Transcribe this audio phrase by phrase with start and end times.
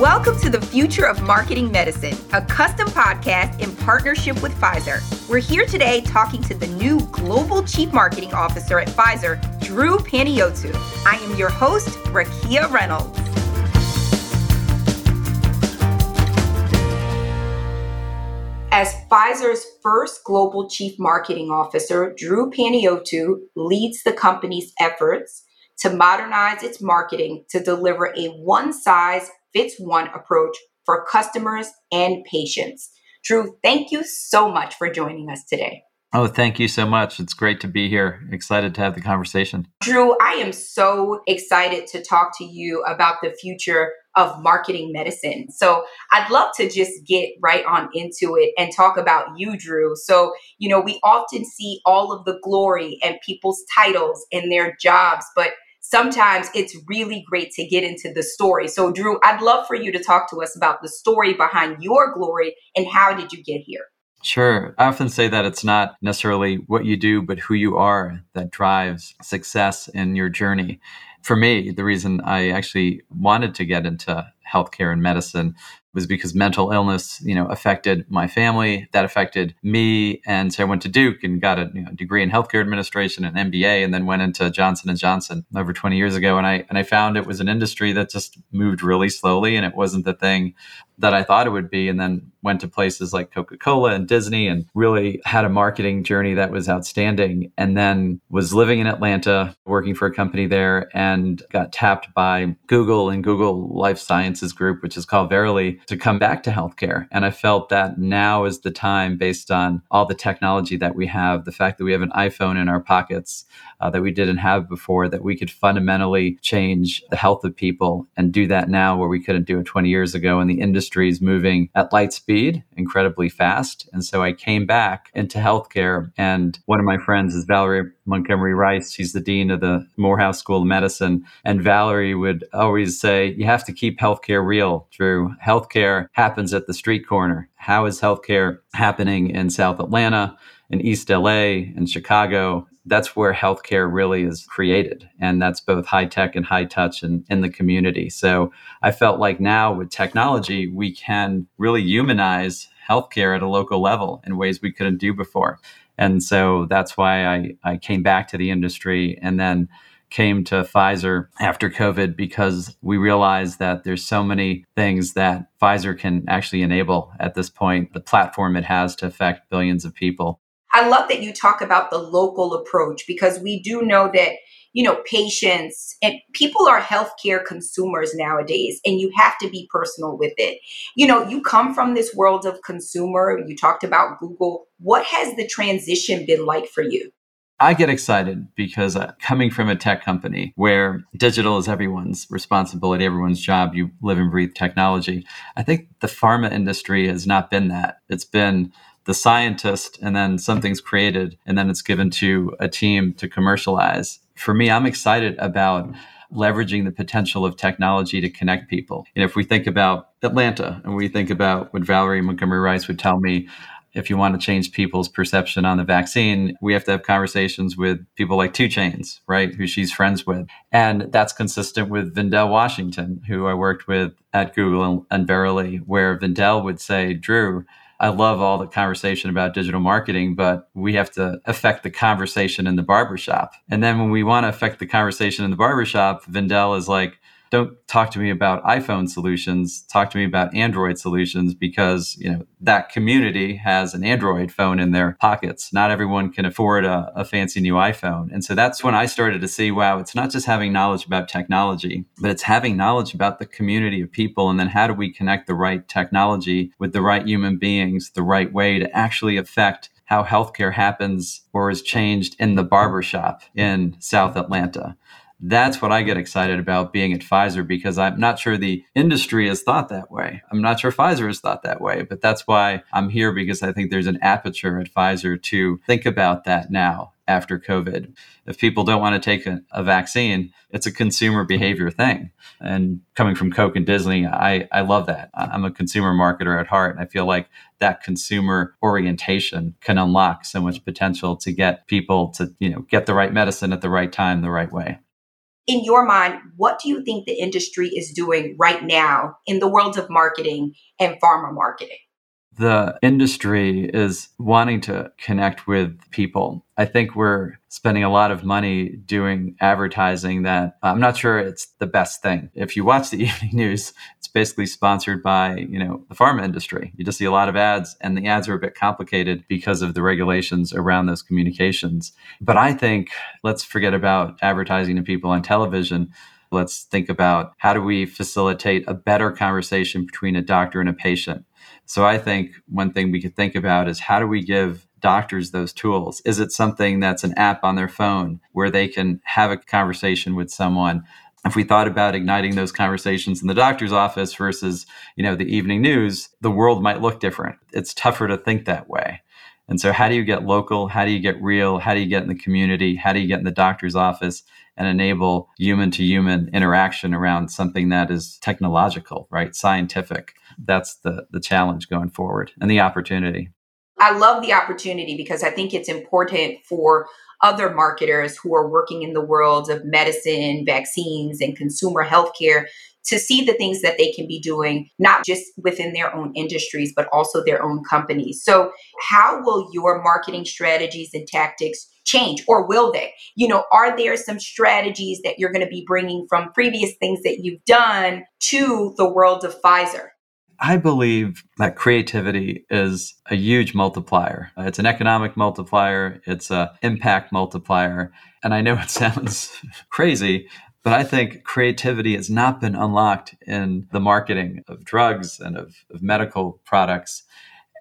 [0.00, 5.00] Welcome to the Future of Marketing Medicine, a custom podcast in partnership with Pfizer.
[5.26, 10.74] We're here today talking to the new Global Chief Marketing Officer at Pfizer, Drew Panayiotou.
[11.06, 13.18] I am your host, Rakia Reynolds.
[18.70, 25.44] As Pfizer's first global chief marketing officer, Drew Panayiotou leads the company's efforts
[25.78, 32.24] to modernize its marketing to deliver a one size fits one approach for customers and
[32.24, 32.90] patients.
[33.24, 35.82] Drew, thank you so much for joining us today.
[36.12, 37.18] Oh, thank you so much.
[37.18, 38.20] It's great to be here.
[38.30, 39.66] Excited to have the conversation.
[39.80, 45.50] Drew, I am so excited to talk to you about the future of marketing medicine.
[45.50, 49.94] So I'd love to just get right on into it and talk about you, Drew.
[49.96, 54.76] So, you know, we often see all of the glory and people's titles and their
[54.80, 55.50] jobs, but
[55.88, 58.68] sometimes it's really great to get into the story.
[58.68, 62.12] So, Drew, I'd love for you to talk to us about the story behind your
[62.12, 63.86] glory and how did you get here?
[64.22, 64.74] Sure.
[64.78, 68.50] I often say that it's not necessarily what you do, but who you are that
[68.50, 70.80] drives success in your journey.
[71.22, 75.54] For me, the reason I actually wanted to get into healthcare and medicine
[75.96, 78.86] was because mental illness, you know, affected my family.
[78.92, 82.22] That affected me, and so I went to Duke and got a you know, degree
[82.22, 86.14] in healthcare administration, an MBA, and then went into Johnson and Johnson over 20 years
[86.14, 86.36] ago.
[86.36, 89.64] And I and I found it was an industry that just moved really slowly, and
[89.64, 90.54] it wasn't the thing
[90.98, 91.88] that I thought it would be.
[91.88, 96.04] And then went to places like Coca Cola and Disney, and really had a marketing
[96.04, 97.52] journey that was outstanding.
[97.58, 102.54] And then was living in Atlanta, working for a company there, and got tapped by
[102.68, 107.08] Google and Google Life Sciences Group, which is called Verily to come back to healthcare.
[107.10, 111.08] And I felt that now is the time, based on all the technology that we
[111.08, 113.44] have, the fact that we have an iPhone in our pockets
[113.80, 118.06] uh, that we didn't have before, that we could fundamentally change the health of people
[118.16, 120.38] and do that now where we couldn't do it 20 years ago.
[120.38, 123.88] And the industry is moving at light speed, incredibly fast.
[123.92, 126.10] And so I came back into healthcare.
[126.16, 128.92] And one of my friends is Valerie Montgomery Rice.
[128.92, 131.24] She's the dean of the Morehouse School of Medicine.
[131.44, 135.34] And Valerie would always say, You have to keep healthcare real, Drew.
[135.44, 137.48] Healthcare happens at the street corner.
[137.56, 140.36] How is healthcare happening in South Atlanta,
[140.70, 142.66] in East LA, and Chicago?
[142.84, 145.08] That's where healthcare really is created.
[145.20, 148.10] And that's both high tech and high touch and in the community.
[148.10, 153.82] So I felt like now with technology, we can really humanize healthcare at a local
[153.82, 155.58] level in ways we couldn't do before.
[155.98, 159.68] And so that's why I, I came back to the industry and then
[160.10, 165.98] came to Pfizer after COVID because we realized that there's so many things that Pfizer
[165.98, 170.40] can actually enable at this point, the platform it has to affect billions of people.
[170.76, 174.32] I love that you talk about the local approach because we do know that
[174.76, 180.18] you know, patients and people are healthcare consumers nowadays, and you have to be personal
[180.18, 180.60] with it.
[180.94, 184.66] You know, you come from this world of consumer, you talked about Google.
[184.78, 187.10] What has the transition been like for you?
[187.58, 193.06] I get excited because uh, coming from a tech company where digital is everyone's responsibility,
[193.06, 195.26] everyone's job, you live and breathe technology.
[195.56, 198.00] I think the pharma industry has not been that.
[198.10, 198.74] It's been
[199.06, 204.20] the scientist and then something's created and then it's given to a team to commercialize
[204.36, 205.92] for me, I'm excited about
[206.32, 209.06] leveraging the potential of technology to connect people.
[209.14, 212.98] And if we think about Atlanta and we think about what Valerie Montgomery Rice would
[212.98, 213.48] tell me,
[213.94, 217.78] if you want to change people's perception on the vaccine, we have to have conversations
[217.78, 219.54] with people like 2 Chainz, right?
[219.54, 220.46] Who she's friends with.
[220.70, 225.76] And that's consistent with Vindell Washington, who I worked with at Google and, and Verily,
[225.78, 227.64] where Vindell would say, Drew,
[227.98, 232.66] I love all the conversation about digital marketing, but we have to affect the conversation
[232.66, 233.52] in the barbershop.
[233.70, 237.18] And then when we want to affect the conversation in the barbershop, Vindell is like,
[237.50, 239.82] don't talk to me about iPhone solutions.
[239.82, 244.80] Talk to me about Android solutions because you know that community has an Android phone
[244.80, 245.72] in their pockets.
[245.72, 249.40] Not everyone can afford a, a, fancy new iPhone, and so that's when I started
[249.40, 253.38] to see, wow, it's not just having knowledge about technology, but it's having knowledge about
[253.38, 257.02] the community of people, and then how do we connect the right technology with the
[257.02, 262.36] right human beings, the right way to actually affect how healthcare happens or is changed
[262.38, 264.96] in the barbershop in South Atlanta
[265.40, 269.48] that's what I get excited about being at Pfizer because I'm not sure the industry
[269.48, 270.42] is thought that way.
[270.50, 273.72] I'm not sure Pfizer is thought that way, but that's why I'm here because I
[273.72, 278.14] think there's an aperture at Pfizer to think about that now after COVID.
[278.46, 282.30] If people don't want to take a, a, vaccine, it's a consumer behavior thing.
[282.60, 285.30] And coming from Coke and Disney, I, I love that.
[285.34, 286.94] I'm a consumer marketer at heart.
[286.94, 287.48] And I feel like
[287.80, 293.06] that consumer orientation can unlock so much potential to get people to, you know, get
[293.06, 294.98] the right medicine at the right time, the right way.
[295.66, 299.68] In your mind, what do you think the industry is doing right now in the
[299.68, 301.98] world of marketing and pharma marketing?
[302.58, 306.64] The industry is wanting to connect with people.
[306.78, 311.66] I think we're spending a lot of money doing advertising that I'm not sure it's
[311.78, 312.50] the best thing.
[312.54, 316.92] If you watch the evening news, it's basically sponsored by, you know, the pharma industry.
[316.96, 319.82] You just see a lot of ads and the ads are a bit complicated because
[319.82, 322.12] of the regulations around those communications.
[322.40, 323.10] But I think
[323.42, 326.10] let's forget about advertising to people on television.
[326.50, 330.94] Let's think about how do we facilitate a better conversation between a doctor and a
[330.94, 331.44] patient
[331.86, 335.52] so I think one thing we could think about is how do we give doctors
[335.52, 336.20] those tools?
[336.24, 340.34] Is it something that's an app on their phone where they can have a conversation
[340.34, 341.04] with someone?
[341.44, 344.84] If we thought about igniting those conversations in the doctor's office versus,
[345.14, 347.56] you know, the evening news, the world might look different.
[347.72, 349.22] It's tougher to think that way.
[349.68, 350.88] And so how do you get local?
[350.88, 351.78] How do you get real?
[351.78, 352.94] How do you get in the community?
[352.94, 354.42] How do you get in the doctor's office
[354.76, 359.54] and enable human to human interaction around something that is technological, right?
[359.54, 363.50] Scientific that's the the challenge going forward and the opportunity.
[363.98, 367.06] I love the opportunity because I think it's important for
[367.42, 372.66] other marketers who are working in the world of medicine, vaccines, and consumer healthcare
[373.06, 376.92] to see the things that they can be doing, not just within their own industries,
[376.94, 378.42] but also their own companies.
[378.42, 378.72] So,
[379.08, 383.12] how will your marketing strategies and tactics change, or will they?
[383.34, 387.22] You know, are there some strategies that you're going to be bringing from previous things
[387.22, 390.08] that you've done to the world of Pfizer?
[390.58, 394.50] I believe that creativity is a huge multiplier.
[394.56, 398.12] It's an economic multiplier, it's an impact multiplier.
[398.42, 399.52] And I know it sounds
[399.90, 400.48] crazy,
[400.86, 405.74] but I think creativity has not been unlocked in the marketing of drugs and of,
[405.92, 407.24] of medical products.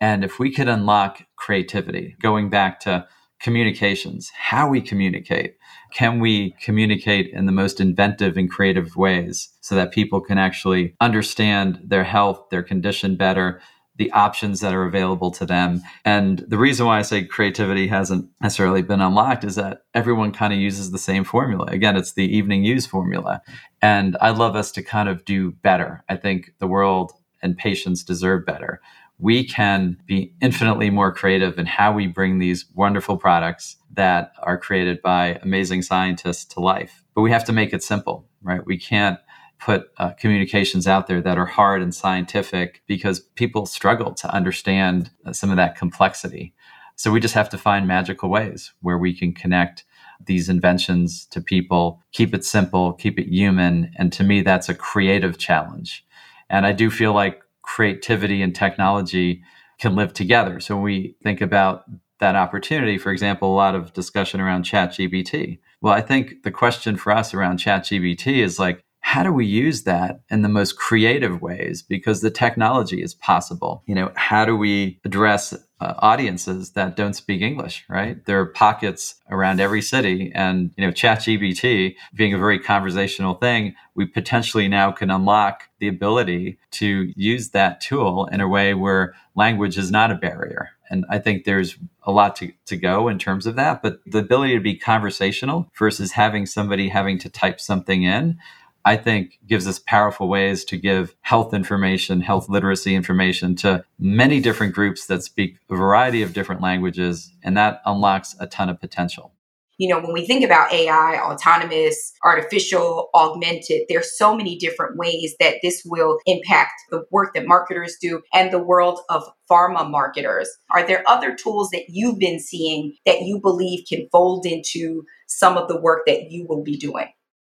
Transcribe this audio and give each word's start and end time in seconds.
And 0.02 0.24
if 0.24 0.40
we 0.40 0.52
could 0.52 0.68
unlock 0.68 1.22
creativity, 1.36 2.16
going 2.20 2.50
back 2.50 2.80
to 2.80 3.08
communications, 3.40 4.32
how 4.36 4.68
we 4.68 4.82
communicate, 4.82 5.56
can 5.94 6.20
we 6.20 6.56
communicate 6.60 7.32
in 7.32 7.46
the 7.46 7.52
most 7.52 7.80
inventive 7.80 8.38
and 8.38 8.50
creative 8.50 8.96
ways 8.96 9.50
so 9.62 9.76
that 9.76 9.92
people 9.92 10.20
can 10.20 10.40
actually 10.40 10.96
understand 11.00 11.80
their 11.84 12.06
health, 12.06 12.48
their 12.50 12.64
condition 12.64 13.16
better, 13.16 13.62
the 13.98 14.12
options 14.12 14.60
that 14.60 14.74
are 14.74 14.84
available 14.84 15.32
to 15.32 15.46
them. 15.46 15.82
And 16.04 16.40
the 16.48 16.58
reason 16.58 16.86
why 16.86 17.00
I 17.00 17.04
say 17.04 17.24
creativity 17.24 17.88
hasn't 17.88 18.30
necessarily 18.42 18.82
been 18.82 19.02
unlocked 19.02 19.44
is 19.44 19.56
that 19.56 19.84
everyone 19.94 20.32
kind 20.32 20.54
of 20.54 20.60
uses 20.60 20.92
the 20.92 20.98
same 20.98 21.24
formula. 21.24 21.66
Again, 21.68 21.96
it's 21.96 22.14
the 22.14 22.26
evening 22.26 22.64
use 22.64 22.86
formula. 22.86 23.42
And 23.82 24.18
I'd 24.20 24.38
love 24.38 24.56
us 24.56 24.72
to 24.74 24.84
kind 24.84 25.08
of 25.08 25.24
do 25.26 25.52
better. 25.52 26.04
I 26.10 26.18
think 26.18 26.52
the 26.60 26.68
world 26.68 27.14
and 27.42 27.58
patients 27.58 28.04
deserve 28.04 28.46
better. 28.46 28.82
We 29.18 29.48
can 29.48 29.98
be 30.06 30.34
infinitely 30.42 30.90
more 30.90 31.14
creative 31.14 31.58
in 31.58 31.66
how 31.66 31.94
we 31.94 32.08
bring 32.08 32.40
these 32.40 32.66
wonderful 32.74 33.16
products 33.16 33.78
that 33.94 34.34
are 34.44 34.58
created 34.58 35.02
by 35.02 35.40
amazing 35.42 35.84
scientists 35.84 36.44
to 36.54 36.60
life. 36.60 37.04
But 37.14 37.22
we 37.22 37.32
have 37.32 37.46
to 37.46 37.54
make 37.54 37.72
it 37.72 37.82
simple, 37.82 38.28
right? 38.44 38.66
We 38.66 38.78
can't 38.78 39.20
put 39.60 39.90
uh, 39.98 40.12
communications 40.12 40.88
out 40.88 41.08
there 41.08 41.22
that 41.22 41.38
are 41.38 41.46
hard 41.46 41.82
and 41.82 41.94
scientific 41.94 42.82
because 42.88 43.20
people 43.20 43.66
struggle 43.66 44.14
to 44.14 44.34
understand 44.34 45.12
uh, 45.26 45.34
some 45.34 45.50
of 45.50 45.58
that 45.58 45.76
complexity. 45.76 46.54
So 46.96 47.12
we 47.12 47.20
just 47.20 47.34
have 47.34 47.50
to 47.50 47.58
find 47.58 47.88
magical 47.88 48.30
ways 48.30 48.74
where 48.82 48.98
we 48.98 49.14
can 49.14 49.34
connect 49.34 49.84
these 50.26 50.48
inventions 50.48 51.26
to 51.28 51.42
people, 51.42 52.02
keep 52.12 52.34
it 52.34 52.46
simple, 52.46 52.94
keep 52.94 53.20
it 53.20 53.28
human. 53.28 53.92
And 53.98 54.14
to 54.14 54.24
me, 54.24 54.42
that's 54.42 54.70
a 54.70 54.76
creative 54.76 55.38
challenge. 55.38 56.06
And 56.50 56.66
I 56.66 56.72
do 56.72 56.90
feel 56.90 57.14
like 57.14 57.42
creativity 57.64 58.42
and 58.42 58.56
technology 58.56 59.44
can 59.80 59.96
live 59.96 60.14
together. 60.14 60.60
So 60.60 60.76
when 60.76 60.84
we 60.84 61.16
think 61.24 61.42
about 61.42 61.86
that 62.20 62.36
opportunity. 62.36 62.98
For 62.98 63.12
example, 63.12 63.54
a 63.54 63.56
lot 63.56 63.76
of 63.76 63.94
discussion 63.94 64.40
around 64.40 64.64
ChatGPT. 64.64 65.60
Well, 65.82 65.94
I 65.94 66.02
think 66.02 66.44
the 66.44 66.52
question 66.52 66.96
for 66.98 67.12
us 67.12 67.34
around 67.34 67.60
ChatGPT 67.60 68.38
is 68.38 68.60
like, 68.60 68.82
how 69.06 69.22
do 69.22 69.32
we 69.32 69.46
use 69.46 69.84
that 69.84 70.22
in 70.32 70.42
the 70.42 70.50
most 70.50 70.78
creative 70.78 71.40
ways? 71.40 71.84
Because 71.84 72.22
the 72.22 72.32
technology 72.32 73.04
is 73.04 73.14
possible. 73.14 73.84
You 73.86 73.94
know, 73.94 74.12
how 74.16 74.46
do 74.46 74.58
we 74.58 75.00
address 75.06 75.54
uh, 75.80 75.94
audiences 76.00 76.72
that 76.72 76.96
don't 76.96 77.14
speak 77.14 77.42
English, 77.42 77.86
right? 77.88 78.26
There 78.26 78.40
are 78.40 78.48
pockets 78.48 79.16
around 79.30 79.60
every 79.60 79.84
city 79.84 80.32
and, 80.34 80.72
you 80.76 80.86
know, 80.86 80.92
ChatGPT 80.92 81.96
being 82.16 82.34
a 82.34 82.40
very 82.40 82.58
conversational 82.58 83.36
thing, 83.36 83.76
we 83.94 84.08
potentially 84.08 84.68
now 84.68 84.92
can 84.92 85.12
unlock 85.12 85.70
the 85.80 85.88
ability 85.88 86.58
to 86.72 87.14
use 87.16 87.52
that 87.52 87.82
tool 87.82 88.26
in 88.32 88.42
a 88.42 88.48
way 88.48 88.74
where 88.74 89.14
language 89.36 89.78
is 89.78 89.92
not 89.92 90.12
a 90.12 90.16
barrier, 90.16 90.72
and 90.90 91.06
I 91.10 91.20
think 91.20 91.44
there's 91.44 91.78
a 92.04 92.12
lot 92.12 92.36
to, 92.38 92.52
to 92.68 92.78
go 92.78 93.08
in 93.08 93.18
terms 93.20 93.46
of 93.46 93.56
that. 93.56 93.82
But 93.82 94.00
the 94.06 94.20
ability 94.20 94.54
to 94.56 94.62
be 94.62 94.78
conversational 94.78 95.70
versus 95.78 96.12
having 96.12 96.46
somebody 96.46 96.90
having 96.90 97.18
to 97.20 97.30
type 97.30 97.60
something 97.60 98.04
in, 98.04 98.38
I 98.86 98.98
think 98.98 99.40
gives 99.48 99.68
us 99.68 99.80
powerful 99.80 100.28
ways 100.30 100.64
to 100.66 100.78
give 100.78 101.16
health 101.22 101.54
information, 101.54 102.22
health 102.22 102.48
literacy 102.48 102.96
information 102.96 103.56
to 103.58 103.84
many 104.00 104.40
different 104.40 104.76
groups 104.76 105.08
that 105.08 105.24
speak 105.24 105.58
a 105.70 105.76
variety 105.76 106.22
of 106.22 106.34
different 106.34 106.62
languages. 106.62 107.34
And 107.44 107.58
that 107.58 107.82
unlocks 107.86 108.36
a 108.40 108.48
ton 108.48 108.70
of 108.70 108.80
potential 108.80 109.36
you 109.78 109.90
know, 109.90 110.00
when 110.00 110.14
we 110.14 110.26
think 110.26 110.44
about 110.46 110.72
AI, 110.72 111.20
autonomous, 111.20 112.14
artificial, 112.24 113.10
augmented, 113.14 113.82
there's 113.90 114.18
so 114.18 114.36
many 114.36 114.58
different 114.58 114.98
ways 114.98 115.36
that 115.40 115.56
this 115.62 115.84
will 115.86 116.18
impact 116.26 116.74
the 116.92 117.06
work 117.12 117.34
that 117.34 117.46
marketers 117.46 117.98
do 118.00 118.22
and 118.34 118.52
the 118.52 118.64
world 118.64 119.00
of 119.10 119.24
pharma 119.50 119.90
marketers. 119.90 120.50
Are 120.72 120.86
there 120.86 121.04
other 121.08 121.36
tools 121.36 121.70
that 121.72 121.86
you've 121.90 122.20
been 122.20 122.40
seeing 122.40 122.96
that 123.06 123.22
you 123.22 123.40
believe 123.40 123.86
can 123.88 124.08
fold 124.12 124.46
into 124.46 125.04
some 125.28 125.58
of 125.58 125.68
the 125.68 125.80
work 125.80 126.06
that 126.08 126.32
you 126.32 126.46
will 126.48 126.64
be 126.64 126.78
doing? 126.78 127.08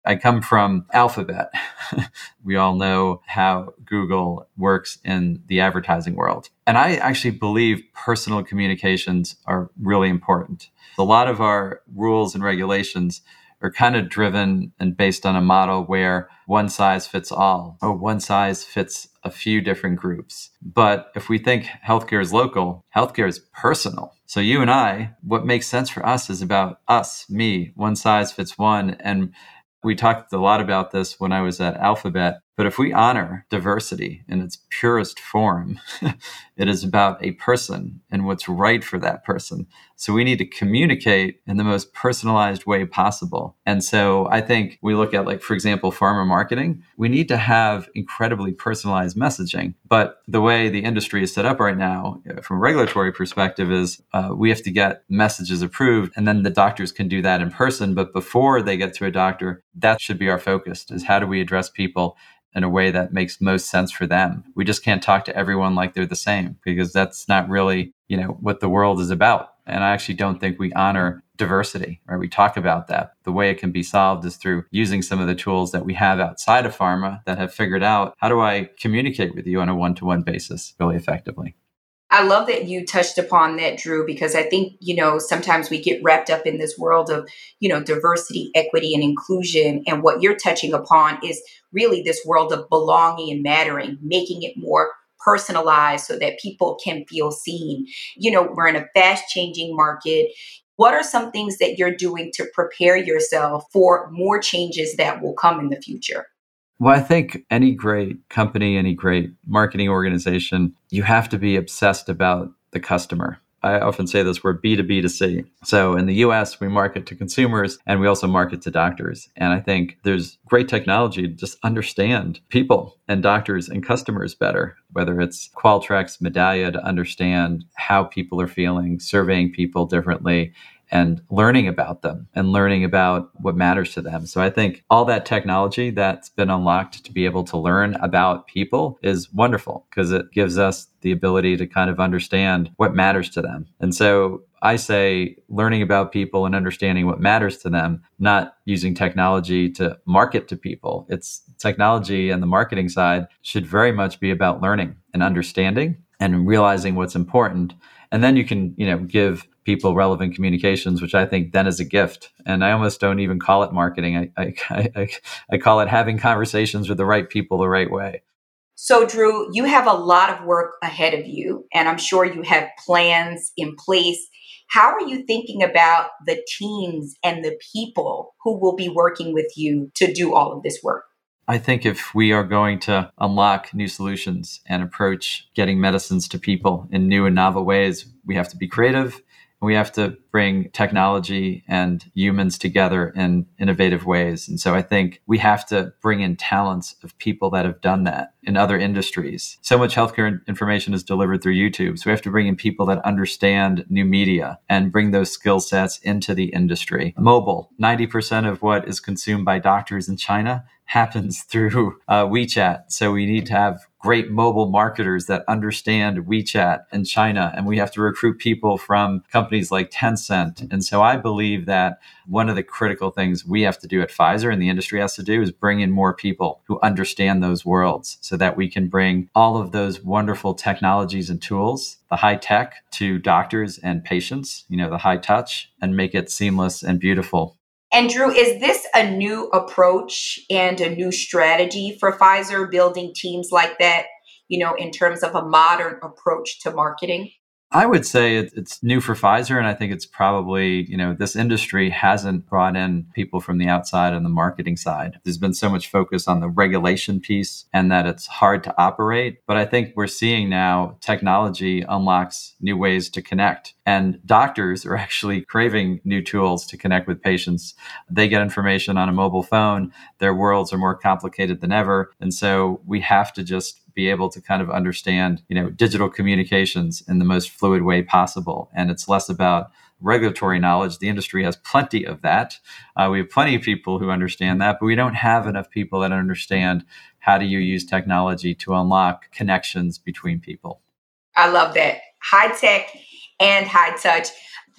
I 0.05 0.15
come 0.15 0.41
from 0.41 0.85
Alphabet. 0.93 1.51
we 2.43 2.55
all 2.55 2.75
know 2.75 3.21
how 3.27 3.73
Google 3.85 4.47
works 4.57 4.97
in 5.03 5.43
the 5.47 5.59
advertising 5.59 6.15
world. 6.15 6.49
And 6.65 6.77
I 6.77 6.95
actually 6.95 7.31
believe 7.31 7.83
personal 7.93 8.43
communications 8.43 9.35
are 9.45 9.69
really 9.79 10.09
important. 10.09 10.69
A 10.97 11.03
lot 11.03 11.27
of 11.27 11.39
our 11.39 11.81
rules 11.93 12.33
and 12.33 12.43
regulations 12.43 13.21
are 13.61 13.71
kind 13.71 13.95
of 13.95 14.09
driven 14.09 14.71
and 14.79 14.97
based 14.97 15.25
on 15.25 15.35
a 15.35 15.41
model 15.41 15.83
where 15.83 16.29
one 16.47 16.67
size 16.67 17.05
fits 17.07 17.31
all 17.31 17.77
or 17.81 17.93
one 17.93 18.19
size 18.19 18.63
fits 18.63 19.07
a 19.23 19.29
few 19.29 19.61
different 19.61 19.97
groups. 19.97 20.49
But 20.61 21.11
if 21.15 21.29
we 21.29 21.37
think 21.37 21.67
healthcare 21.87 22.21
is 22.21 22.33
local, 22.33 22.83
healthcare 22.95 23.27
is 23.27 23.39
personal. 23.53 24.15
So 24.25 24.39
you 24.39 24.61
and 24.61 24.71
I, 24.71 25.11
what 25.21 25.45
makes 25.45 25.67
sense 25.67 25.89
for 25.89 26.05
us 26.05 26.29
is 26.29 26.41
about 26.41 26.79
us, 26.87 27.29
me, 27.29 27.71
one 27.75 27.95
size 27.95 28.31
fits 28.31 28.57
one. 28.57 28.91
And 28.99 29.33
we 29.83 29.95
talked 29.95 30.33
a 30.33 30.39
lot 30.39 30.61
about 30.61 30.91
this 30.91 31.19
when 31.19 31.31
I 31.31 31.41
was 31.41 31.59
at 31.61 31.77
Alphabet. 31.77 32.39
But 32.57 32.65
if 32.65 32.77
we 32.77 32.93
honor 32.93 33.45
diversity 33.49 34.23
in 34.27 34.41
its 34.41 34.59
purest 34.69 35.19
form, 35.19 35.79
it 36.57 36.67
is 36.67 36.83
about 36.83 37.23
a 37.23 37.31
person 37.33 38.01
and 38.11 38.25
what's 38.25 38.49
right 38.49 38.83
for 38.83 38.99
that 38.99 39.23
person. 39.23 39.67
So 39.95 40.13
we 40.13 40.23
need 40.23 40.39
to 40.39 40.45
communicate 40.45 41.41
in 41.47 41.57
the 41.57 41.63
most 41.63 41.93
personalized 41.93 42.65
way 42.65 42.85
possible. 42.85 43.55
And 43.65 43.83
so 43.83 44.27
I 44.31 44.41
think 44.41 44.79
we 44.81 44.95
look 44.95 45.13
at, 45.13 45.25
like, 45.25 45.41
for 45.41 45.53
example, 45.53 45.91
pharma 45.91 46.25
marketing, 46.25 46.83
we 46.97 47.07
need 47.07 47.27
to 47.29 47.37
have 47.37 47.87
incredibly 47.95 48.51
personalized 48.51 49.15
messaging. 49.15 49.75
But 49.87 50.21
the 50.27 50.41
way 50.41 50.69
the 50.69 50.83
industry 50.83 51.23
is 51.23 51.33
set 51.33 51.45
up 51.45 51.59
right 51.59 51.77
now, 51.77 52.21
uh, 52.29 52.41
from 52.41 52.57
a 52.57 52.61
regulatory 52.61 53.13
perspective, 53.13 53.71
is 53.71 54.01
uh, 54.13 54.31
we 54.35 54.49
have 54.49 54.63
to 54.63 54.71
get 54.71 55.03
messages 55.07 55.61
approved 55.61 56.13
and 56.15 56.27
then 56.27 56.43
the 56.43 56.49
doctors 56.49 56.91
can 56.91 57.07
do 57.07 57.21
that 57.21 57.41
in 57.41 57.51
person. 57.51 57.93
But 57.93 58.11
before 58.11 58.61
they 58.61 58.75
get 58.75 58.93
to 58.95 59.05
a 59.05 59.11
doctor, 59.11 59.63
that 59.75 60.01
should 60.01 60.19
be 60.19 60.29
our 60.29 60.39
focus 60.39 60.85
is 60.89 61.03
how 61.03 61.19
do 61.19 61.27
we 61.27 61.41
address 61.41 61.69
people 61.69 62.17
in 62.53 62.63
a 62.63 62.69
way 62.69 62.91
that 62.91 63.13
makes 63.13 63.41
most 63.41 63.69
sense 63.69 63.91
for 63.91 64.05
them. 64.05 64.43
We 64.55 64.65
just 64.65 64.83
can't 64.83 65.01
talk 65.01 65.25
to 65.25 65.35
everyone 65.35 65.75
like 65.75 65.93
they're 65.93 66.05
the 66.05 66.15
same 66.15 66.57
because 66.63 66.91
that's 66.91 67.27
not 67.27 67.49
really, 67.49 67.93
you 68.07 68.17
know, 68.17 68.37
what 68.41 68.59
the 68.59 68.69
world 68.69 68.99
is 68.99 69.09
about. 69.09 69.53
And 69.65 69.83
I 69.83 69.91
actually 69.91 70.15
don't 70.15 70.39
think 70.39 70.59
we 70.59 70.73
honor 70.73 71.23
diversity 71.37 71.99
right? 72.07 72.19
we 72.19 72.27
talk 72.27 72.55
about 72.55 72.87
that. 72.87 73.13
The 73.23 73.31
way 73.31 73.49
it 73.49 73.57
can 73.57 73.71
be 73.71 73.81
solved 73.81 74.25
is 74.25 74.35
through 74.35 74.65
using 74.69 75.01
some 75.01 75.19
of 75.19 75.27
the 75.27 75.33
tools 75.33 75.71
that 75.71 75.85
we 75.85 75.95
have 75.95 76.19
outside 76.19 76.67
of 76.67 76.77
pharma 76.77 77.23
that 77.25 77.39
have 77.39 77.53
figured 77.53 77.81
out 77.81 78.13
how 78.17 78.29
do 78.29 78.39
I 78.39 78.69
communicate 78.79 79.33
with 79.33 79.47
you 79.47 79.59
on 79.59 79.67
a 79.67 79.75
one-to-one 79.75 80.21
basis 80.21 80.75
really 80.79 80.95
effectively. 80.95 81.55
I 82.11 82.23
love 82.23 82.45
that 82.47 82.67
you 82.67 82.85
touched 82.85 83.17
upon 83.17 83.55
that, 83.55 83.77
Drew, 83.77 84.05
because 84.05 84.35
I 84.35 84.43
think, 84.43 84.73
you 84.81 84.93
know, 84.93 85.17
sometimes 85.17 85.69
we 85.69 85.81
get 85.81 86.03
wrapped 86.03 86.29
up 86.29 86.45
in 86.45 86.59
this 86.59 86.77
world 86.77 87.09
of, 87.09 87.27
you 87.61 87.69
know, 87.69 87.81
diversity, 87.81 88.51
equity, 88.53 88.93
and 88.93 89.01
inclusion. 89.01 89.81
And 89.87 90.03
what 90.03 90.21
you're 90.21 90.35
touching 90.35 90.73
upon 90.73 91.19
is 91.25 91.41
really 91.71 92.01
this 92.01 92.21
world 92.25 92.51
of 92.51 92.69
belonging 92.69 93.31
and 93.31 93.43
mattering, 93.43 93.97
making 94.01 94.43
it 94.43 94.57
more 94.57 94.91
personalized 95.23 96.05
so 96.05 96.17
that 96.17 96.39
people 96.39 96.77
can 96.83 97.05
feel 97.05 97.31
seen. 97.31 97.85
You 98.15 98.31
know, 98.31 98.51
we're 98.53 98.67
in 98.67 98.75
a 98.75 98.87
fast 98.95 99.25
changing 99.29 99.75
market. 99.75 100.31
What 100.77 100.93
are 100.93 101.03
some 101.03 101.31
things 101.31 101.57
that 101.57 101.77
you're 101.77 101.95
doing 101.95 102.31
to 102.35 102.45
prepare 102.53 102.97
yourself 102.97 103.65
for 103.71 104.09
more 104.11 104.39
changes 104.39 104.95
that 104.95 105.21
will 105.21 105.33
come 105.33 105.59
in 105.59 105.69
the 105.69 105.81
future? 105.81 106.27
Well, 106.79 106.95
I 106.95 107.01
think 107.01 107.45
any 107.51 107.73
great 107.73 108.27
company, 108.29 108.75
any 108.75 108.95
great 108.95 109.31
marketing 109.45 109.89
organization, 109.89 110.75
you 110.89 111.03
have 111.03 111.29
to 111.29 111.37
be 111.37 111.55
obsessed 111.55 112.09
about 112.09 112.49
the 112.71 112.79
customer. 112.79 113.39
I 113.63 113.79
often 113.79 114.07
say 114.07 114.23
this 114.23 114.43
we're 114.43 114.57
B2B 114.57 115.01
to 115.03 115.09
C. 115.09 115.43
So 115.63 115.95
in 115.95 116.07
the 116.07 116.15
US, 116.15 116.59
we 116.59 116.67
market 116.67 117.05
to 117.07 117.15
consumers 117.15 117.77
and 117.85 117.99
we 117.99 118.07
also 118.07 118.27
market 118.27 118.61
to 118.63 118.71
doctors. 118.71 119.29
And 119.35 119.53
I 119.53 119.59
think 119.59 119.97
there's 120.03 120.37
great 120.47 120.67
technology 120.67 121.23
to 121.23 121.27
just 121.27 121.57
understand 121.63 122.39
people 122.49 122.97
and 123.07 123.21
doctors 123.21 123.69
and 123.69 123.85
customers 123.85 124.33
better, 124.33 124.77
whether 124.93 125.21
it's 125.21 125.49
Qualtrics, 125.55 126.21
Medallia 126.21 126.71
to 126.71 126.83
understand 126.83 127.65
how 127.75 128.03
people 128.03 128.41
are 128.41 128.47
feeling, 128.47 128.99
surveying 128.99 129.51
people 129.51 129.85
differently, 129.85 130.53
and 130.91 131.21
learning 131.29 131.67
about 131.67 132.01
them 132.01 132.27
and 132.35 132.51
learning 132.51 132.83
about 132.83 133.31
what 133.35 133.55
matters 133.55 133.93
to 133.93 134.01
them. 134.01 134.25
So 134.25 134.41
I 134.41 134.49
think 134.49 134.83
all 134.89 135.05
that 135.05 135.25
technology 135.25 135.89
that's 135.89 136.29
been 136.29 136.49
unlocked 136.49 137.03
to 137.05 137.11
be 137.11 137.25
able 137.25 137.43
to 137.45 137.57
learn 137.57 137.95
about 137.95 138.47
people 138.47 138.99
is 139.01 139.31
wonderful 139.31 139.87
because 139.89 140.11
it 140.11 140.31
gives 140.31 140.57
us 140.57 140.87
the 141.01 141.11
ability 141.11 141.57
to 141.57 141.65
kind 141.65 141.89
of 141.89 141.99
understand 141.99 142.71
what 142.75 142.93
matters 142.93 143.29
to 143.31 143.41
them. 143.41 143.67
And 143.79 143.95
so 143.95 144.43
I 144.61 144.75
say 144.75 145.37
learning 145.49 145.81
about 145.81 146.11
people 146.11 146.45
and 146.45 146.53
understanding 146.53 147.07
what 147.07 147.19
matters 147.19 147.57
to 147.59 147.69
them, 147.69 148.03
not 148.19 148.57
using 148.65 148.93
technology 148.93 149.69
to 149.71 149.97
market 150.05 150.47
to 150.49 150.57
people. 150.57 151.07
It's 151.09 151.41
technology 151.57 152.29
and 152.29 152.43
the 152.43 152.47
marketing 152.47 152.89
side 152.89 153.27
should 153.41 153.65
very 153.65 153.91
much 153.91 154.19
be 154.19 154.29
about 154.29 154.61
learning 154.61 154.95
and 155.13 155.23
understanding 155.23 155.97
and 156.19 156.45
realizing 156.45 156.95
what's 156.95 157.15
important. 157.15 157.73
And 158.11 158.23
then 158.23 158.35
you 158.35 158.45
can, 158.45 158.75
you 158.77 158.85
know, 158.85 158.99
give 158.99 159.47
people 159.63 159.95
relevant 159.95 160.35
communications, 160.35 161.01
which 161.01 161.15
I 161.15 161.25
think 161.25 161.53
then 161.53 161.67
is 161.67 161.79
a 161.79 161.85
gift. 161.85 162.31
And 162.45 162.63
I 162.63 162.71
almost 162.71 162.99
don't 162.99 163.19
even 163.19 163.39
call 163.39 163.63
it 163.63 163.71
marketing. 163.71 164.31
I, 164.37 164.53
I, 164.69 164.91
I, 164.95 165.09
I 165.51 165.57
call 165.57 165.79
it 165.81 165.87
having 165.87 166.17
conversations 166.17 166.89
with 166.89 166.97
the 166.97 167.05
right 167.05 167.29
people 167.29 167.59
the 167.59 167.69
right 167.69 167.91
way. 167.91 168.23
So, 168.75 169.05
Drew, 169.05 169.47
you 169.53 169.65
have 169.65 169.85
a 169.85 169.93
lot 169.93 170.31
of 170.31 170.45
work 170.45 170.73
ahead 170.81 171.13
of 171.13 171.27
you, 171.27 171.65
and 171.71 171.87
I'm 171.87 171.99
sure 171.99 172.25
you 172.25 172.41
have 172.41 172.67
plans 172.83 173.51
in 173.55 173.75
place. 173.75 174.27
How 174.69 174.91
are 174.93 175.01
you 175.01 175.23
thinking 175.23 175.61
about 175.61 176.09
the 176.25 176.43
teams 176.57 177.13
and 177.23 177.45
the 177.45 177.59
people 177.73 178.33
who 178.43 178.57
will 178.57 178.75
be 178.75 178.89
working 178.89 179.33
with 179.33 179.51
you 179.55 179.91
to 179.95 180.11
do 180.11 180.33
all 180.33 180.51
of 180.51 180.63
this 180.63 180.79
work? 180.81 181.03
I 181.47 181.57
think 181.57 181.85
if 181.85 182.15
we 182.15 182.31
are 182.31 182.43
going 182.43 182.79
to 182.81 183.11
unlock 183.19 183.73
new 183.73 183.87
solutions 183.87 184.61
and 184.65 184.81
approach 184.81 185.47
getting 185.53 185.79
medicines 185.79 186.27
to 186.29 186.39
people 186.39 186.87
in 186.91 187.07
new 187.07 187.25
and 187.25 187.35
novel 187.35 187.65
ways, 187.65 188.05
we 188.25 188.35
have 188.35 188.49
to 188.49 188.57
be 188.57 188.67
creative 188.67 189.21
we 189.61 189.75
have 189.75 189.91
to 189.93 190.17
bring 190.31 190.69
technology 190.71 191.63
and 191.67 192.05
humans 192.15 192.57
together 192.57 193.09
in 193.09 193.45
innovative 193.59 194.05
ways. 194.05 194.47
And 194.47 194.59
so 194.59 194.73
I 194.73 194.81
think 194.81 195.21
we 195.27 195.37
have 195.37 195.65
to 195.67 195.93
bring 196.01 196.21
in 196.21 196.35
talents 196.35 196.95
of 197.03 197.17
people 197.17 197.49
that 197.51 197.65
have 197.65 197.81
done 197.81 198.03
that 198.05 198.33
in 198.43 198.57
other 198.57 198.77
industries. 198.77 199.57
So 199.61 199.77
much 199.77 199.95
healthcare 199.95 200.45
information 200.47 200.93
is 200.93 201.03
delivered 201.03 201.43
through 201.43 201.55
YouTube. 201.55 201.99
So 201.99 202.09
we 202.09 202.11
have 202.11 202.21
to 202.23 202.31
bring 202.31 202.47
in 202.47 202.55
people 202.55 202.85
that 202.87 203.05
understand 203.05 203.85
new 203.89 204.05
media 204.05 204.59
and 204.67 204.91
bring 204.91 205.11
those 205.11 205.31
skill 205.31 205.59
sets 205.59 205.99
into 205.99 206.33
the 206.33 206.45
industry. 206.45 207.13
Mobile, 207.17 207.69
90% 207.81 208.49
of 208.49 208.61
what 208.61 208.87
is 208.87 208.99
consumed 208.99 209.45
by 209.45 209.59
doctors 209.59 210.09
in 210.09 210.17
China 210.17 210.65
happens 210.85 211.43
through 211.49 211.99
uh, 212.07 212.25
WeChat. 212.25 212.85
So 212.89 213.11
we 213.11 213.25
need 213.25 213.45
to 213.47 213.53
have 213.53 213.85
great 214.01 214.31
mobile 214.31 214.67
marketers 214.67 215.27
that 215.27 215.43
understand 215.47 216.25
WeChat 216.25 216.85
in 216.91 217.05
China. 217.05 217.53
And 217.55 217.65
we 217.65 217.77
have 217.77 217.91
to 217.91 218.01
recruit 218.01 218.39
people 218.39 218.77
from 218.77 219.23
companies 219.31 219.71
like 219.71 219.91
Tencent. 219.91 220.67
And 220.71 220.83
so 220.83 221.01
I 221.03 221.17
believe 221.17 221.67
that 221.67 221.99
one 222.25 222.49
of 222.49 222.55
the 222.55 222.63
critical 222.63 223.11
things 223.11 223.45
we 223.45 223.61
have 223.61 223.77
to 223.79 223.87
do 223.87 224.01
at 224.01 224.09
Pfizer 224.09 224.51
and 224.51 224.61
the 224.61 224.69
industry 224.69 224.99
has 224.99 225.15
to 225.15 225.23
do 225.23 225.41
is 225.41 225.51
bring 225.51 225.81
in 225.81 225.91
more 225.91 226.15
people 226.15 226.61
who 226.65 226.79
understand 226.81 227.43
those 227.43 227.65
worlds 227.65 228.17
so 228.21 228.35
that 228.37 228.57
we 228.57 228.67
can 228.67 228.87
bring 228.87 229.29
all 229.35 229.57
of 229.57 229.71
those 229.71 230.01
wonderful 230.01 230.55
technologies 230.55 231.29
and 231.29 231.41
tools, 231.41 231.97
the 232.09 232.17
high 232.17 232.37
tech 232.37 232.83
to 232.91 233.19
doctors 233.19 233.77
and 233.77 234.03
patients, 234.03 234.65
you 234.67 234.77
know, 234.77 234.89
the 234.89 234.97
high 234.97 235.17
touch 235.17 235.71
and 235.81 235.95
make 235.95 236.15
it 236.15 236.31
seamless 236.31 236.81
and 236.81 236.99
beautiful 236.99 237.57
and 237.93 238.09
Drew, 238.09 238.31
is 238.31 238.59
this 238.59 238.85
a 238.95 239.09
new 239.09 239.47
approach 239.49 240.39
and 240.49 240.79
a 240.79 240.95
new 240.95 241.11
strategy 241.11 241.97
for 241.99 242.17
Pfizer 242.17 242.69
building 242.69 243.13
teams 243.15 243.49
like 243.51 243.79
that, 243.79 244.05
you 244.47 244.59
know, 244.59 244.73
in 244.75 244.91
terms 244.91 245.23
of 245.23 245.35
a 245.35 245.43
modern 245.43 245.99
approach 246.01 246.61
to 246.61 246.71
marketing? 246.71 247.31
I 247.73 247.85
would 247.85 248.05
say 248.05 248.35
it, 248.35 248.51
it's 248.53 248.83
new 248.83 248.99
for 248.99 249.15
Pfizer, 249.15 249.57
and 249.57 249.65
I 249.65 249.73
think 249.73 249.93
it's 249.93 250.05
probably, 250.05 250.83
you 250.89 250.97
know, 250.97 251.13
this 251.13 251.37
industry 251.37 251.89
hasn't 251.89 252.49
brought 252.49 252.75
in 252.75 253.05
people 253.13 253.39
from 253.39 253.59
the 253.59 253.67
outside 253.67 254.13
on 254.13 254.23
the 254.23 254.29
marketing 254.29 254.75
side. 254.75 255.19
There's 255.23 255.37
been 255.37 255.53
so 255.53 255.69
much 255.69 255.89
focus 255.89 256.27
on 256.27 256.41
the 256.41 256.49
regulation 256.49 257.21
piece 257.21 257.65
and 257.71 257.89
that 257.89 258.05
it's 258.05 258.27
hard 258.27 258.65
to 258.65 258.75
operate. 258.77 259.39
But 259.47 259.55
I 259.55 259.63
think 259.63 259.93
we're 259.95 260.07
seeing 260.07 260.49
now 260.49 260.97
technology 260.99 261.81
unlocks 261.87 262.55
new 262.59 262.75
ways 262.75 263.09
to 263.11 263.21
connect. 263.21 263.73
And 263.85 264.19
doctors 264.25 264.85
are 264.85 264.97
actually 265.05 265.39
craving 265.41 266.01
new 266.03 266.21
tools 266.21 266.65
to 266.67 266.77
connect 266.77 267.07
with 267.07 267.21
patients. 267.21 267.73
They 268.09 268.27
get 268.27 268.41
information 268.41 268.97
on 268.97 269.07
a 269.07 269.13
mobile 269.13 269.43
phone, 269.43 269.93
their 270.19 270.35
worlds 270.35 270.73
are 270.73 270.77
more 270.77 270.95
complicated 270.95 271.61
than 271.61 271.71
ever. 271.71 272.11
And 272.19 272.33
so 272.33 272.81
we 272.85 272.99
have 272.99 273.31
to 273.33 273.43
just 273.43 273.80
be 273.93 274.09
able 274.09 274.29
to 274.29 274.41
kind 274.41 274.61
of 274.61 274.69
understand, 274.69 275.43
you 275.47 275.55
know, 275.55 275.69
digital 275.69 276.09
communications 276.09 277.03
in 277.07 277.19
the 277.19 277.25
most 277.25 277.49
fluid 277.49 277.83
way 277.83 278.01
possible. 278.01 278.69
And 278.73 278.91
it's 278.91 279.07
less 279.07 279.29
about 279.29 279.71
regulatory 280.01 280.59
knowledge. 280.59 280.97
The 280.97 281.09
industry 281.09 281.43
has 281.43 281.55
plenty 281.57 282.05
of 282.05 282.21
that. 282.21 282.57
Uh, 282.95 283.09
we 283.11 283.19
have 283.19 283.29
plenty 283.29 283.55
of 283.55 283.61
people 283.61 283.99
who 283.99 284.09
understand 284.09 284.61
that, 284.61 284.77
but 284.79 284.85
we 284.85 284.95
don't 284.95 285.13
have 285.13 285.47
enough 285.47 285.69
people 285.69 285.99
that 286.01 286.11
understand 286.11 286.83
how 287.19 287.37
do 287.37 287.45
you 287.45 287.59
use 287.59 287.85
technology 287.85 288.55
to 288.55 288.73
unlock 288.73 289.31
connections 289.31 289.97
between 289.97 290.39
people. 290.39 290.81
I 291.35 291.49
love 291.49 291.75
that. 291.75 291.99
High 292.19 292.51
tech 292.53 292.89
and 293.39 293.67
high 293.67 293.95
touch. 293.95 294.29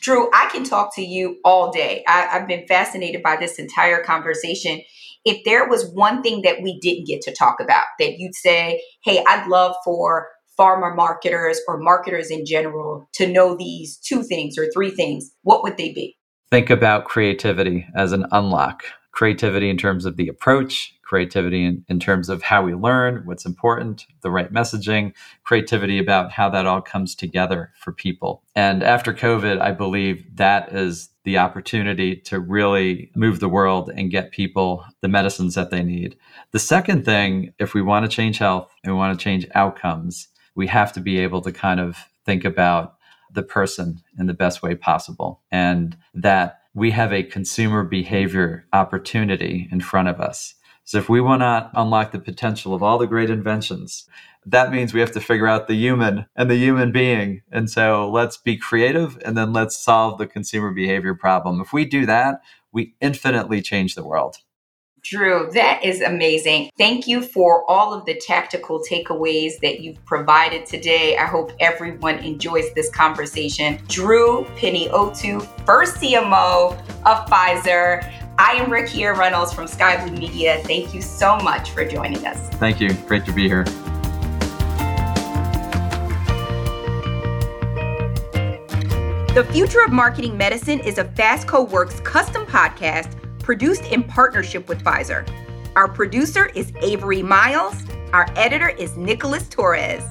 Drew, 0.00 0.28
I 0.33 0.49
can 0.50 0.64
talk 0.64 0.95
to 0.97 1.02
you 1.02 1.38
all 1.45 1.71
day. 1.71 2.02
I, 2.09 2.23
have 2.23 2.49
been 2.49 2.66
fascinated 2.66 3.23
by 3.23 3.37
this 3.37 3.59
entire 3.59 4.02
conversation 4.02 4.83
if 5.25 5.45
there 5.45 5.69
was 5.69 5.91
one 5.93 6.23
thing 6.23 6.43
that 6.43 6.62
we 6.62 6.79
didn't 6.81 7.07
get 7.07 7.21
to 7.23 7.33
talk 7.33 7.61
about 7.61 7.87
that 7.99 8.19
you'd 8.19 8.35
say, 8.35 8.83
hey, 9.05 9.23
I'd 9.26 9.47
love 9.49 9.75
for 9.85 10.29
pharma 10.59 10.95
marketers 10.95 11.61
or 11.67 11.79
marketers 11.79 12.31
in 12.31 12.45
general 12.45 13.09
to 13.14 13.26
know 13.26 13.57
these 13.57 13.97
two 13.99 14.23
things 14.23 14.59
or 14.59 14.71
three 14.71 14.91
things, 14.91 15.31
what 15.43 15.62
would 15.62 15.76
they 15.76 15.93
be? 15.93 16.17
Think 16.50 16.71
about 16.71 17.07
creativity 17.07 17.87
as 17.97 18.12
an 18.12 18.26
unlock. 18.33 18.85
Creativity 19.12 19.71
in 19.71 19.76
terms 19.76 20.05
of 20.05 20.17
the 20.17 20.29
approach, 20.29 20.95
creativity 21.12 21.66
in, 21.66 21.85
in 21.90 22.00
terms 22.00 22.31
of 22.31 22.42
how 22.42 22.62
we 22.62 22.73
learn, 22.73 23.21
what's 23.26 23.45
important, 23.45 24.07
the 24.23 24.31
right 24.31 24.50
messaging, 24.50 25.12
creativity 25.45 25.99
about 25.99 26.33
how 26.33 26.49
that 26.49 26.64
all 26.64 26.81
comes 26.81 27.14
together 27.14 27.71
for 27.76 27.92
people. 27.92 28.42
And 28.57 28.83
after 28.83 29.12
COVID, 29.12 29.61
I 29.61 29.73
believe 29.73 30.25
that 30.37 30.73
is 30.73 31.11
the 31.25 31.37
opportunity 31.37 32.16
to 32.16 32.40
really 32.40 33.11
move 33.14 33.40
the 33.40 33.49
world 33.50 33.90
and 33.95 34.11
get 34.11 34.31
people 34.31 34.87
the 35.02 35.09
medicines 35.09 35.54
that 35.54 35.69
they 35.69 35.83
need. 35.83 36.16
The 36.52 36.59
second 36.59 37.04
thing, 37.04 37.52
if 37.59 37.75
we 37.75 37.83
want 37.83 38.11
to 38.11 38.16
change 38.16 38.38
health 38.38 38.73
and 38.83 38.95
we 38.95 38.99
want 38.99 39.19
to 39.19 39.23
change 39.23 39.47
outcomes, 39.54 40.28
we 40.54 40.66
have 40.69 40.95
to 40.95 41.00
be 41.00 41.19
able 41.19 41.42
to 41.42 41.52
kind 41.52 41.78
of 41.78 41.99
think 42.25 42.42
about 42.47 42.97
the 43.31 43.42
person 43.42 44.00
in 44.19 44.28
the 44.28 44.33
best 44.33 44.62
way 44.62 44.75
possible 44.75 45.42
and 45.50 45.95
that 46.14 46.61
we 46.73 46.90
have 46.90 47.12
a 47.12 47.23
consumer 47.23 47.85
behavior 47.85 48.66
opportunity 48.73 49.69
in 49.71 49.83
front 49.83 50.09
of 50.09 50.19
us. 50.19 50.54
So 50.84 50.98
if 50.98 51.08
we 51.08 51.20
want 51.20 51.42
to 51.42 51.70
unlock 51.74 52.12
the 52.12 52.18
potential 52.18 52.74
of 52.74 52.82
all 52.82 52.98
the 52.98 53.06
great 53.06 53.30
inventions, 53.30 54.06
that 54.44 54.72
means 54.72 54.92
we 54.92 55.00
have 55.00 55.12
to 55.12 55.20
figure 55.20 55.46
out 55.46 55.68
the 55.68 55.74
human 55.74 56.26
and 56.34 56.50
the 56.50 56.56
human 56.56 56.90
being. 56.90 57.42
And 57.52 57.70
so 57.70 58.10
let's 58.10 58.36
be 58.36 58.56
creative 58.56 59.18
and 59.24 59.36
then 59.36 59.52
let's 59.52 59.76
solve 59.76 60.18
the 60.18 60.26
consumer 60.26 60.72
behavior 60.72 61.14
problem. 61.14 61.60
If 61.60 61.72
we 61.72 61.84
do 61.84 62.06
that, 62.06 62.42
we 62.72 62.94
infinitely 63.00 63.62
change 63.62 63.94
the 63.94 64.04
world. 64.04 64.38
Drew, 65.02 65.50
that 65.52 65.84
is 65.84 66.00
amazing. 66.00 66.70
Thank 66.78 67.08
you 67.08 67.22
for 67.22 67.68
all 67.68 67.92
of 67.92 68.04
the 68.06 68.14
tactical 68.14 68.80
takeaways 68.88 69.58
that 69.60 69.80
you've 69.80 70.02
provided 70.04 70.64
today. 70.64 71.16
I 71.16 71.26
hope 71.26 71.50
everyone 71.58 72.18
enjoys 72.20 72.72
this 72.74 72.88
conversation. 72.88 73.80
Drew 73.88 74.44
Panayiotou, 74.56 75.42
first 75.66 75.96
CMO 75.96 76.78
of 77.04 77.26
Pfizer. 77.28 78.22
I 78.38 78.52
am 78.52 78.70
Rakia 78.70 79.16
Reynolds 79.16 79.52
from 79.52 79.66
Skai 79.66 80.06
Blue 80.06 80.16
Media. 80.16 80.62
Thank 80.64 80.94
you 80.94 81.02
so 81.02 81.36
much 81.38 81.70
for 81.70 81.84
joining 81.84 82.26
us. 82.26 82.48
Thank 82.56 82.80
you. 82.80 82.92
Great 83.06 83.26
to 83.26 83.32
be 83.32 83.46
here. 83.46 83.64
The 89.34 89.48
Future 89.52 89.82
of 89.84 89.92
Marketing 89.92 90.36
Medicine 90.36 90.80
is 90.80 90.98
a 90.98 91.04
Fast 91.04 91.50
Works 91.52 92.00
custom 92.00 92.46
podcast 92.46 93.18
produced 93.38 93.84
in 93.86 94.02
partnership 94.02 94.68
with 94.68 94.82
Pfizer. 94.82 95.26
Our 95.74 95.88
producer 95.88 96.46
is 96.54 96.72
Avery 96.80 97.22
Miles. 97.22 97.74
Our 98.12 98.26
editor 98.36 98.68
is 98.68 98.96
Nicholas 98.96 99.48
Torres. 99.48 100.02